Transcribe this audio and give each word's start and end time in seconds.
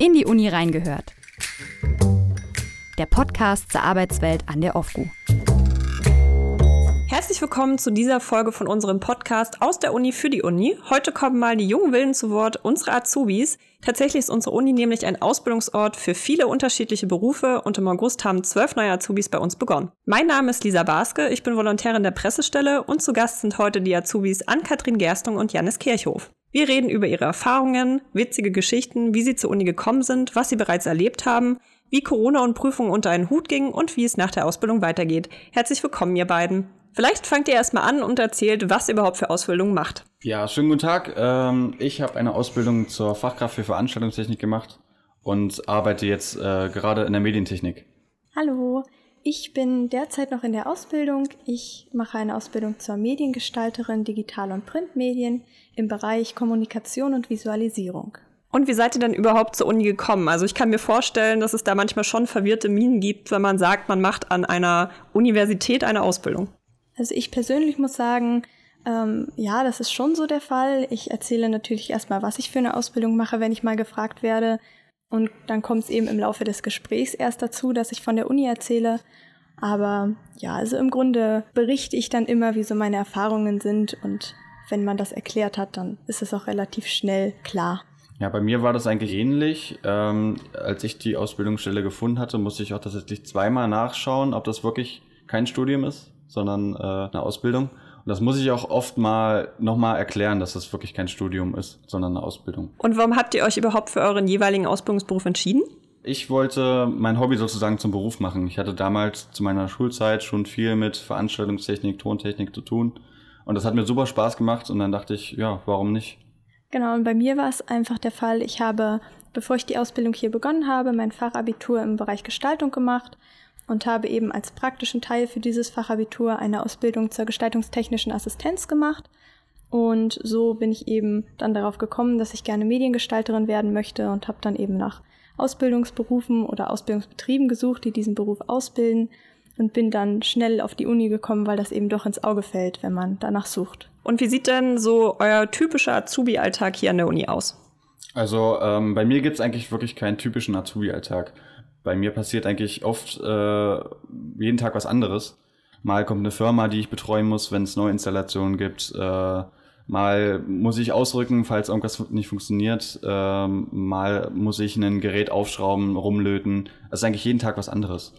In 0.00 0.14
die 0.14 0.24
Uni 0.24 0.48
reingehört. 0.48 1.12
Der 2.96 3.04
Podcast 3.04 3.70
zur 3.70 3.82
Arbeitswelt 3.82 4.44
an 4.46 4.62
der 4.62 4.74
OFGU. 4.74 5.04
Herzlich 7.06 7.42
willkommen 7.42 7.76
zu 7.76 7.90
dieser 7.90 8.18
Folge 8.18 8.50
von 8.50 8.66
unserem 8.66 8.98
Podcast 8.98 9.60
aus 9.60 9.78
der 9.78 9.92
Uni 9.92 10.12
für 10.12 10.30
die 10.30 10.40
Uni. 10.40 10.74
Heute 10.88 11.12
kommen 11.12 11.38
mal 11.38 11.54
die 11.54 11.68
jungen 11.68 11.92
Willen 11.92 12.14
zu 12.14 12.30
Wort, 12.30 12.56
unsere 12.64 12.94
Azubis. 12.94 13.58
Tatsächlich 13.82 14.20
ist 14.20 14.30
unsere 14.30 14.54
Uni 14.56 14.72
nämlich 14.72 15.04
ein 15.04 15.20
Ausbildungsort 15.20 15.96
für 15.96 16.14
viele 16.14 16.46
unterschiedliche 16.46 17.06
Berufe 17.06 17.60
und 17.60 17.76
im 17.76 17.86
August 17.86 18.24
haben 18.24 18.42
zwölf 18.42 18.76
neue 18.76 18.92
Azubis 18.92 19.28
bei 19.28 19.38
uns 19.38 19.56
begonnen. 19.56 19.92
Mein 20.06 20.26
Name 20.26 20.50
ist 20.50 20.64
Lisa 20.64 20.82
Baske, 20.82 21.28
ich 21.28 21.42
bin 21.42 21.56
Volontärin 21.56 22.02
der 22.02 22.10
Pressestelle 22.12 22.84
und 22.84 23.02
zu 23.02 23.12
Gast 23.12 23.42
sind 23.42 23.58
heute 23.58 23.82
die 23.82 23.94
Azubis 23.94 24.40
Ann-Kathrin 24.48 24.96
Gerstung 24.96 25.36
und 25.36 25.52
Janis 25.52 25.78
Kirchhoff. 25.78 26.30
Wir 26.52 26.66
reden 26.66 26.90
über 26.90 27.06
ihre 27.06 27.26
Erfahrungen, 27.26 28.02
witzige 28.12 28.50
Geschichten, 28.50 29.14
wie 29.14 29.22
sie 29.22 29.36
zur 29.36 29.50
Uni 29.50 29.62
gekommen 29.62 30.02
sind, 30.02 30.34
was 30.34 30.48
sie 30.48 30.56
bereits 30.56 30.86
erlebt 30.86 31.24
haben, 31.24 31.58
wie 31.90 32.02
Corona 32.02 32.42
und 32.42 32.54
Prüfungen 32.54 32.90
unter 32.90 33.10
einen 33.10 33.30
Hut 33.30 33.48
gingen 33.48 33.70
und 33.70 33.96
wie 33.96 34.04
es 34.04 34.16
nach 34.16 34.32
der 34.32 34.46
Ausbildung 34.46 34.82
weitergeht. 34.82 35.28
Herzlich 35.52 35.80
willkommen, 35.80 36.16
ihr 36.16 36.26
beiden. 36.26 36.68
Vielleicht 36.92 37.24
fangt 37.28 37.46
ihr 37.46 37.54
erstmal 37.54 37.88
an 37.88 38.02
und 38.02 38.18
erzählt, 38.18 38.68
was 38.68 38.88
ihr 38.88 38.94
überhaupt 38.94 39.16
für 39.16 39.30
Ausbildung 39.30 39.74
macht. 39.74 40.04
Ja, 40.22 40.48
schönen 40.48 40.70
guten 40.70 40.80
Tag. 40.80 41.14
Ähm, 41.16 41.74
ich 41.78 42.00
habe 42.00 42.16
eine 42.16 42.34
Ausbildung 42.34 42.88
zur 42.88 43.14
Fachkraft 43.14 43.54
für 43.54 43.62
Veranstaltungstechnik 43.62 44.40
gemacht 44.40 44.80
und 45.22 45.68
arbeite 45.68 46.06
jetzt 46.06 46.34
äh, 46.34 46.68
gerade 46.68 47.04
in 47.04 47.12
der 47.12 47.20
Medientechnik. 47.20 47.86
Hallo, 48.34 48.82
ich 49.22 49.52
bin 49.52 49.90
derzeit 49.90 50.30
noch 50.30 50.44
in 50.44 50.52
der 50.52 50.66
Ausbildung. 50.66 51.28
Ich 51.44 51.88
mache 51.92 52.18
eine 52.18 52.36
Ausbildung 52.36 52.78
zur 52.78 52.96
Mediengestalterin 52.96 54.04
Digital- 54.04 54.52
und 54.52 54.66
Printmedien 54.66 55.42
im 55.76 55.88
Bereich 55.88 56.34
Kommunikation 56.34 57.14
und 57.14 57.30
Visualisierung. 57.30 58.16
Und 58.52 58.66
wie 58.66 58.74
seid 58.74 58.96
ihr 58.96 59.00
denn 59.00 59.14
überhaupt 59.14 59.54
zur 59.56 59.68
Uni 59.68 59.84
gekommen? 59.84 60.28
Also 60.28 60.44
ich 60.44 60.54
kann 60.54 60.70
mir 60.70 60.78
vorstellen, 60.78 61.38
dass 61.38 61.54
es 61.54 61.62
da 61.62 61.74
manchmal 61.74 62.04
schon 62.04 62.26
verwirrte 62.26 62.68
Minen 62.68 63.00
gibt, 63.00 63.30
wenn 63.30 63.42
man 63.42 63.58
sagt, 63.58 63.88
man 63.88 64.00
macht 64.00 64.32
an 64.32 64.44
einer 64.44 64.90
Universität 65.12 65.84
eine 65.84 66.02
Ausbildung. 66.02 66.48
Also 66.98 67.14
ich 67.14 67.30
persönlich 67.30 67.78
muss 67.78 67.94
sagen, 67.94 68.42
ähm, 68.86 69.28
ja, 69.36 69.62
das 69.62 69.78
ist 69.78 69.92
schon 69.92 70.14
so 70.16 70.26
der 70.26 70.40
Fall. 70.40 70.86
Ich 70.90 71.10
erzähle 71.10 71.48
natürlich 71.48 71.90
erstmal, 71.90 72.22
was 72.22 72.38
ich 72.38 72.50
für 72.50 72.58
eine 72.58 72.76
Ausbildung 72.76 73.16
mache, 73.16 73.38
wenn 73.38 73.52
ich 73.52 73.62
mal 73.62 73.76
gefragt 73.76 74.22
werde. 74.22 74.58
Und 75.10 75.30
dann 75.46 75.60
kommt 75.60 75.84
es 75.84 75.90
eben 75.90 76.06
im 76.08 76.18
Laufe 76.18 76.44
des 76.44 76.62
Gesprächs 76.62 77.14
erst 77.14 77.42
dazu, 77.42 77.72
dass 77.72 77.92
ich 77.92 78.00
von 78.00 78.16
der 78.16 78.30
Uni 78.30 78.46
erzähle. 78.46 79.00
Aber 79.60 80.10
ja, 80.38 80.54
also 80.54 80.76
im 80.76 80.90
Grunde 80.90 81.44
berichte 81.52 81.96
ich 81.96 82.08
dann 82.08 82.26
immer, 82.26 82.54
wie 82.54 82.62
so 82.62 82.74
meine 82.74 82.96
Erfahrungen 82.96 83.60
sind. 83.60 83.98
Und 84.02 84.34
wenn 84.68 84.84
man 84.84 84.96
das 84.96 85.12
erklärt 85.12 85.58
hat, 85.58 85.76
dann 85.76 85.98
ist 86.06 86.22
es 86.22 86.32
auch 86.32 86.46
relativ 86.46 86.86
schnell 86.86 87.34
klar. 87.42 87.82
Ja, 88.20 88.28
bei 88.28 88.40
mir 88.40 88.62
war 88.62 88.72
das 88.72 88.86
eigentlich 88.86 89.12
ähnlich. 89.12 89.78
Ähm, 89.84 90.36
als 90.54 90.84
ich 90.84 90.98
die 90.98 91.16
Ausbildungsstelle 91.16 91.82
gefunden 91.82 92.18
hatte, 92.18 92.38
musste 92.38 92.62
ich 92.62 92.72
auch 92.72 92.80
tatsächlich 92.80 93.26
zweimal 93.26 93.66
nachschauen, 93.68 94.32
ob 94.32 94.44
das 94.44 94.62
wirklich 94.62 95.02
kein 95.26 95.46
Studium 95.46 95.84
ist 95.84 96.12
sondern 96.30 96.74
äh, 96.74 96.78
eine 96.78 97.22
Ausbildung. 97.22 97.70
Das 98.10 98.20
muss 98.20 98.40
ich 98.40 98.50
auch 98.50 98.68
oft 98.68 98.98
mal 98.98 99.52
nochmal 99.60 99.96
erklären, 99.96 100.40
dass 100.40 100.54
das 100.54 100.72
wirklich 100.72 100.94
kein 100.94 101.06
Studium 101.06 101.54
ist, 101.54 101.78
sondern 101.86 102.16
eine 102.16 102.26
Ausbildung. 102.26 102.70
Und 102.78 102.96
warum 102.96 103.14
habt 103.16 103.36
ihr 103.36 103.44
euch 103.44 103.56
überhaupt 103.56 103.88
für 103.88 104.00
euren 104.00 104.26
jeweiligen 104.26 104.66
Ausbildungsberuf 104.66 105.26
entschieden? 105.26 105.62
Ich 106.02 106.28
wollte 106.28 106.88
mein 106.92 107.20
Hobby 107.20 107.36
sozusagen 107.36 107.78
zum 107.78 107.92
Beruf 107.92 108.18
machen. 108.18 108.48
Ich 108.48 108.58
hatte 108.58 108.74
damals 108.74 109.30
zu 109.30 109.44
meiner 109.44 109.68
Schulzeit 109.68 110.24
schon 110.24 110.44
viel 110.44 110.74
mit 110.74 110.96
Veranstaltungstechnik, 110.96 112.00
Tontechnik 112.00 112.52
zu 112.52 112.62
tun. 112.62 112.98
Und 113.44 113.54
das 113.54 113.64
hat 113.64 113.76
mir 113.76 113.86
super 113.86 114.06
Spaß 114.06 114.36
gemacht 114.36 114.70
und 114.70 114.80
dann 114.80 114.90
dachte 114.90 115.14
ich, 115.14 115.30
ja, 115.30 115.62
warum 115.66 115.92
nicht? 115.92 116.18
Genau, 116.72 116.94
und 116.94 117.04
bei 117.04 117.14
mir 117.14 117.36
war 117.36 117.48
es 117.48 117.62
einfach 117.68 117.98
der 117.98 118.10
Fall, 118.10 118.42
ich 118.42 118.60
habe, 118.60 119.00
bevor 119.32 119.54
ich 119.54 119.66
die 119.66 119.78
Ausbildung 119.78 120.14
hier 120.14 120.32
begonnen 120.32 120.66
habe, 120.66 120.92
mein 120.92 121.12
Fachabitur 121.12 121.80
im 121.80 121.96
Bereich 121.96 122.24
Gestaltung 122.24 122.72
gemacht 122.72 123.16
und 123.70 123.86
habe 123.86 124.08
eben 124.08 124.32
als 124.32 124.50
praktischen 124.50 125.00
Teil 125.00 125.28
für 125.28 125.38
dieses 125.38 125.70
Fachabitur 125.70 126.40
eine 126.40 126.64
Ausbildung 126.64 127.10
zur 127.12 127.24
gestaltungstechnischen 127.24 128.10
Assistenz 128.10 128.66
gemacht. 128.66 129.08
Und 129.70 130.18
so 130.24 130.54
bin 130.54 130.72
ich 130.72 130.88
eben 130.88 131.24
dann 131.38 131.54
darauf 131.54 131.78
gekommen, 131.78 132.18
dass 132.18 132.34
ich 132.34 132.42
gerne 132.42 132.64
Mediengestalterin 132.64 133.46
werden 133.46 133.72
möchte 133.72 134.10
und 134.10 134.26
habe 134.26 134.38
dann 134.40 134.56
eben 134.56 134.76
nach 134.76 135.02
Ausbildungsberufen 135.36 136.44
oder 136.44 136.70
Ausbildungsbetrieben 136.70 137.46
gesucht, 137.46 137.84
die 137.84 137.92
diesen 137.92 138.16
Beruf 138.16 138.40
ausbilden 138.48 139.08
und 139.56 139.72
bin 139.72 139.92
dann 139.92 140.22
schnell 140.22 140.60
auf 140.60 140.74
die 140.74 140.86
Uni 140.86 141.08
gekommen, 141.08 141.46
weil 141.46 141.56
das 141.56 141.70
eben 141.70 141.88
doch 141.88 142.06
ins 142.06 142.24
Auge 142.24 142.42
fällt, 142.42 142.82
wenn 142.82 142.92
man 142.92 143.18
danach 143.20 143.46
sucht. 143.46 143.88
Und 144.02 144.20
wie 144.20 144.26
sieht 144.26 144.48
denn 144.48 144.78
so 144.78 145.16
euer 145.20 145.48
typischer 145.48 145.94
Azubi-Alltag 145.94 146.74
hier 146.74 146.90
an 146.90 146.96
der 146.96 147.06
Uni 147.06 147.28
aus? 147.28 147.56
Also 148.14 148.58
ähm, 148.60 148.96
bei 148.96 149.04
mir 149.04 149.20
gibt 149.20 149.34
es 149.34 149.40
eigentlich 149.40 149.70
wirklich 149.70 149.94
keinen 149.94 150.18
typischen 150.18 150.56
Azubi-Alltag 150.56 151.32
bei 151.82 151.94
mir 151.94 152.10
passiert 152.10 152.46
eigentlich 152.46 152.84
oft 152.84 153.20
äh, 153.20 153.80
jeden 154.38 154.56
Tag 154.56 154.74
was 154.74 154.86
anderes. 154.86 155.38
Mal 155.82 156.04
kommt 156.04 156.20
eine 156.20 156.30
Firma, 156.30 156.68
die 156.68 156.80
ich 156.80 156.90
betreuen 156.90 157.26
muss, 157.26 157.52
wenn 157.52 157.62
es 157.62 157.76
Neuinstallationen 157.76 158.58
gibt. 158.58 158.92
Äh, 158.94 159.42
mal 159.86 160.38
muss 160.46 160.78
ich 160.78 160.92
ausrücken, 160.92 161.44
falls 161.44 161.68
irgendwas 161.68 162.10
nicht 162.10 162.28
funktioniert. 162.28 163.00
Äh, 163.02 163.48
mal 163.48 164.30
muss 164.34 164.60
ich 164.60 164.76
ein 164.76 165.00
Gerät 165.00 165.30
aufschrauben, 165.30 165.96
rumlöten. 165.96 166.68
Es 166.90 167.00
ist 167.00 167.04
eigentlich 167.04 167.24
jeden 167.24 167.38
Tag 167.38 167.56
was 167.56 167.68
anderes. 167.68 168.12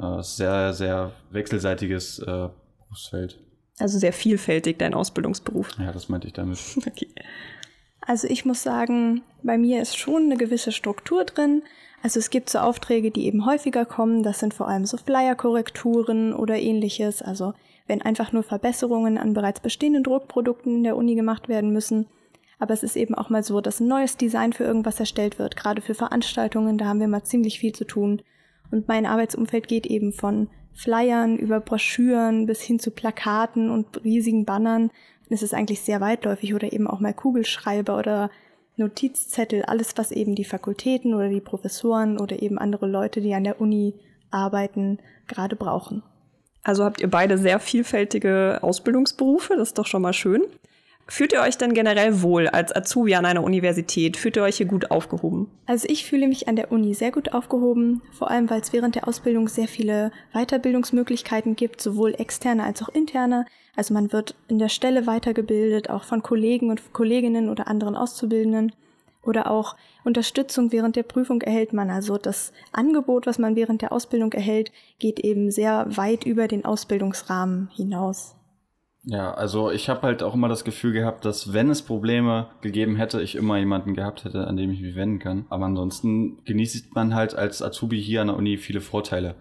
Äh, 0.00 0.22
sehr, 0.22 0.74
sehr 0.74 1.12
wechselseitiges 1.30 2.18
äh, 2.20 2.48
Berufsfeld. 2.78 3.40
Also 3.78 3.98
sehr 3.98 4.12
vielfältig 4.12 4.78
dein 4.78 4.92
Ausbildungsberuf. 4.92 5.68
Ja, 5.78 5.90
das 5.92 6.10
meinte 6.10 6.26
ich 6.26 6.34
damit. 6.34 6.58
okay. 6.86 7.08
Also 8.02 8.28
ich 8.28 8.44
muss 8.44 8.62
sagen, 8.62 9.22
bei 9.42 9.56
mir 9.56 9.80
ist 9.80 9.96
schon 9.96 10.24
eine 10.24 10.36
gewisse 10.36 10.72
Struktur 10.72 11.24
drin. 11.24 11.62
Also 12.02 12.18
es 12.18 12.30
gibt 12.30 12.48
so 12.48 12.58
Aufträge, 12.58 13.10
die 13.10 13.26
eben 13.26 13.44
häufiger 13.44 13.84
kommen. 13.84 14.22
Das 14.22 14.38
sind 14.38 14.54
vor 14.54 14.68
allem 14.68 14.86
so 14.86 14.96
Flyer-Korrekturen 14.96 16.32
oder 16.32 16.58
ähnliches. 16.58 17.22
Also 17.22 17.52
wenn 17.86 18.02
einfach 18.02 18.32
nur 18.32 18.42
Verbesserungen 18.42 19.18
an 19.18 19.34
bereits 19.34 19.60
bestehenden 19.60 20.02
Druckprodukten 20.04 20.76
in 20.76 20.84
der 20.84 20.96
Uni 20.96 21.14
gemacht 21.14 21.48
werden 21.48 21.72
müssen. 21.72 22.06
Aber 22.58 22.74
es 22.74 22.82
ist 22.82 22.96
eben 22.96 23.14
auch 23.14 23.30
mal 23.30 23.42
so, 23.42 23.60
dass 23.60 23.80
ein 23.80 23.88
neues 23.88 24.16
Design 24.16 24.52
für 24.52 24.64
irgendwas 24.64 25.00
erstellt 25.00 25.38
wird. 25.38 25.56
Gerade 25.56 25.82
für 25.82 25.94
Veranstaltungen, 25.94 26.78
da 26.78 26.86
haben 26.86 27.00
wir 27.00 27.08
mal 27.08 27.24
ziemlich 27.24 27.58
viel 27.58 27.72
zu 27.72 27.84
tun. 27.84 28.22
Und 28.70 28.86
mein 28.86 29.06
Arbeitsumfeld 29.06 29.66
geht 29.66 29.86
eben 29.86 30.12
von 30.12 30.48
Flyern 30.72 31.36
über 31.36 31.60
Broschüren 31.60 32.46
bis 32.46 32.62
hin 32.62 32.78
zu 32.78 32.90
Plakaten 32.90 33.70
und 33.70 34.04
riesigen 34.04 34.44
Bannern. 34.44 34.90
Es 35.28 35.42
ist 35.42 35.54
eigentlich 35.54 35.80
sehr 35.80 36.00
weitläufig 36.00 36.54
oder 36.54 36.72
eben 36.72 36.86
auch 36.86 37.00
mal 37.00 37.14
Kugelschreiber 37.14 37.98
oder 37.98 38.30
Notizzettel, 38.80 39.62
alles, 39.64 39.96
was 39.96 40.10
eben 40.10 40.34
die 40.34 40.44
Fakultäten 40.44 41.14
oder 41.14 41.28
die 41.28 41.40
Professoren 41.40 42.18
oder 42.18 42.42
eben 42.42 42.58
andere 42.58 42.86
Leute, 42.86 43.20
die 43.20 43.34
an 43.34 43.44
der 43.44 43.60
Uni 43.60 43.94
arbeiten, 44.30 44.98
gerade 45.28 45.56
brauchen. 45.56 46.02
Also 46.62 46.84
habt 46.84 47.00
ihr 47.00 47.08
beide 47.08 47.38
sehr 47.38 47.60
vielfältige 47.60 48.58
Ausbildungsberufe, 48.62 49.56
das 49.56 49.68
ist 49.68 49.78
doch 49.78 49.86
schon 49.86 50.02
mal 50.02 50.12
schön. 50.12 50.42
Fühlt 51.10 51.32
ihr 51.32 51.40
euch 51.40 51.58
denn 51.58 51.74
generell 51.74 52.22
wohl 52.22 52.46
als 52.46 52.74
Azubi 52.74 53.16
an 53.16 53.26
einer 53.26 53.42
Universität? 53.42 54.16
Fühlt 54.16 54.36
ihr 54.36 54.44
euch 54.44 54.58
hier 54.58 54.66
gut 54.66 54.92
aufgehoben? 54.92 55.50
Also 55.66 55.88
ich 55.90 56.06
fühle 56.06 56.28
mich 56.28 56.46
an 56.46 56.54
der 56.54 56.70
Uni 56.70 56.94
sehr 56.94 57.10
gut 57.10 57.32
aufgehoben, 57.32 58.00
vor 58.12 58.30
allem 58.30 58.48
weil 58.48 58.60
es 58.60 58.72
während 58.72 58.94
der 58.94 59.08
Ausbildung 59.08 59.48
sehr 59.48 59.66
viele 59.66 60.12
Weiterbildungsmöglichkeiten 60.32 61.56
gibt, 61.56 61.80
sowohl 61.80 62.14
externe 62.14 62.62
als 62.62 62.80
auch 62.80 62.88
interne. 62.90 63.44
Also 63.74 63.92
man 63.92 64.12
wird 64.12 64.36
in 64.46 64.60
der 64.60 64.68
Stelle 64.68 65.08
weitergebildet, 65.08 65.90
auch 65.90 66.04
von 66.04 66.22
Kollegen 66.22 66.70
und 66.70 66.92
Kolleginnen 66.92 67.48
oder 67.48 67.66
anderen 67.66 67.96
Auszubildenden. 67.96 68.72
Oder 69.24 69.50
auch 69.50 69.74
Unterstützung 70.04 70.70
während 70.70 70.94
der 70.94 71.02
Prüfung 71.02 71.42
erhält 71.42 71.72
man. 71.72 71.90
Also 71.90 72.18
das 72.18 72.52
Angebot, 72.70 73.26
was 73.26 73.40
man 73.40 73.56
während 73.56 73.82
der 73.82 73.90
Ausbildung 73.90 74.32
erhält, 74.32 74.70
geht 75.00 75.18
eben 75.18 75.50
sehr 75.50 75.86
weit 75.96 76.24
über 76.24 76.46
den 76.46 76.64
Ausbildungsrahmen 76.64 77.68
hinaus. 77.74 78.36
Ja, 79.04 79.32
also 79.32 79.70
ich 79.70 79.88
habe 79.88 80.02
halt 80.02 80.22
auch 80.22 80.34
immer 80.34 80.48
das 80.48 80.64
Gefühl 80.64 80.92
gehabt, 80.92 81.24
dass 81.24 81.54
wenn 81.54 81.70
es 81.70 81.82
Probleme 81.82 82.48
gegeben 82.60 82.96
hätte, 82.96 83.22
ich 83.22 83.34
immer 83.34 83.58
jemanden 83.58 83.94
gehabt 83.94 84.24
hätte, 84.24 84.46
an 84.46 84.56
dem 84.56 84.70
ich 84.70 84.80
mich 84.80 84.94
wenden 84.94 85.18
kann. 85.18 85.46
Aber 85.48 85.64
ansonsten 85.64 86.44
genießt 86.44 86.94
man 86.94 87.14
halt 87.14 87.34
als 87.34 87.62
Azubi 87.62 88.00
hier 88.00 88.20
an 88.20 88.26
der 88.26 88.36
Uni 88.36 88.58
viele 88.58 88.82
Vorteile. 88.82 89.36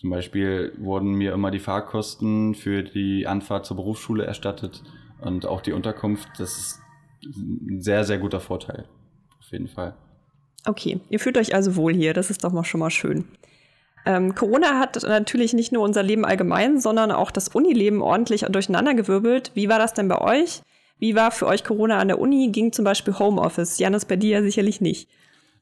Zum 0.00 0.10
Beispiel 0.10 0.72
wurden 0.78 1.12
mir 1.12 1.32
immer 1.32 1.52
die 1.52 1.60
Fahrkosten 1.60 2.54
für 2.54 2.82
die 2.82 3.26
Anfahrt 3.26 3.66
zur 3.66 3.76
Berufsschule 3.76 4.24
erstattet 4.24 4.82
und 5.20 5.46
auch 5.46 5.60
die 5.60 5.72
Unterkunft. 5.72 6.28
Das 6.38 6.58
ist 6.58 6.80
ein 7.24 7.80
sehr, 7.80 8.04
sehr 8.04 8.18
guter 8.18 8.40
Vorteil. 8.40 8.84
Auf 9.38 9.52
jeden 9.52 9.68
Fall. 9.68 9.94
Okay, 10.66 11.00
ihr 11.08 11.20
fühlt 11.20 11.38
euch 11.38 11.54
also 11.54 11.76
wohl 11.76 11.94
hier. 11.94 12.14
Das 12.14 12.30
ist 12.30 12.42
doch 12.42 12.52
mal 12.52 12.64
schon 12.64 12.80
mal 12.80 12.90
schön. 12.90 13.26
Ähm, 14.06 14.34
Corona 14.34 14.78
hat 14.78 15.02
natürlich 15.02 15.54
nicht 15.54 15.72
nur 15.72 15.82
unser 15.82 16.02
Leben 16.02 16.24
allgemein, 16.24 16.80
sondern 16.80 17.10
auch 17.10 17.30
das 17.30 17.48
Unileben 17.48 18.02
ordentlich 18.02 18.42
durcheinandergewirbelt. 18.42 19.52
Wie 19.54 19.68
war 19.68 19.78
das 19.78 19.94
denn 19.94 20.08
bei 20.08 20.20
euch? 20.20 20.62
Wie 20.98 21.14
war 21.14 21.30
für 21.30 21.46
euch 21.46 21.64
Corona 21.64 21.98
an 21.98 22.08
der 22.08 22.18
Uni? 22.18 22.50
Ging 22.50 22.72
zum 22.72 22.84
Beispiel 22.84 23.18
Homeoffice? 23.18 23.78
Janis, 23.78 24.04
bei 24.04 24.16
dir 24.16 24.38
ja 24.38 24.42
sicherlich 24.42 24.80
nicht. 24.80 25.08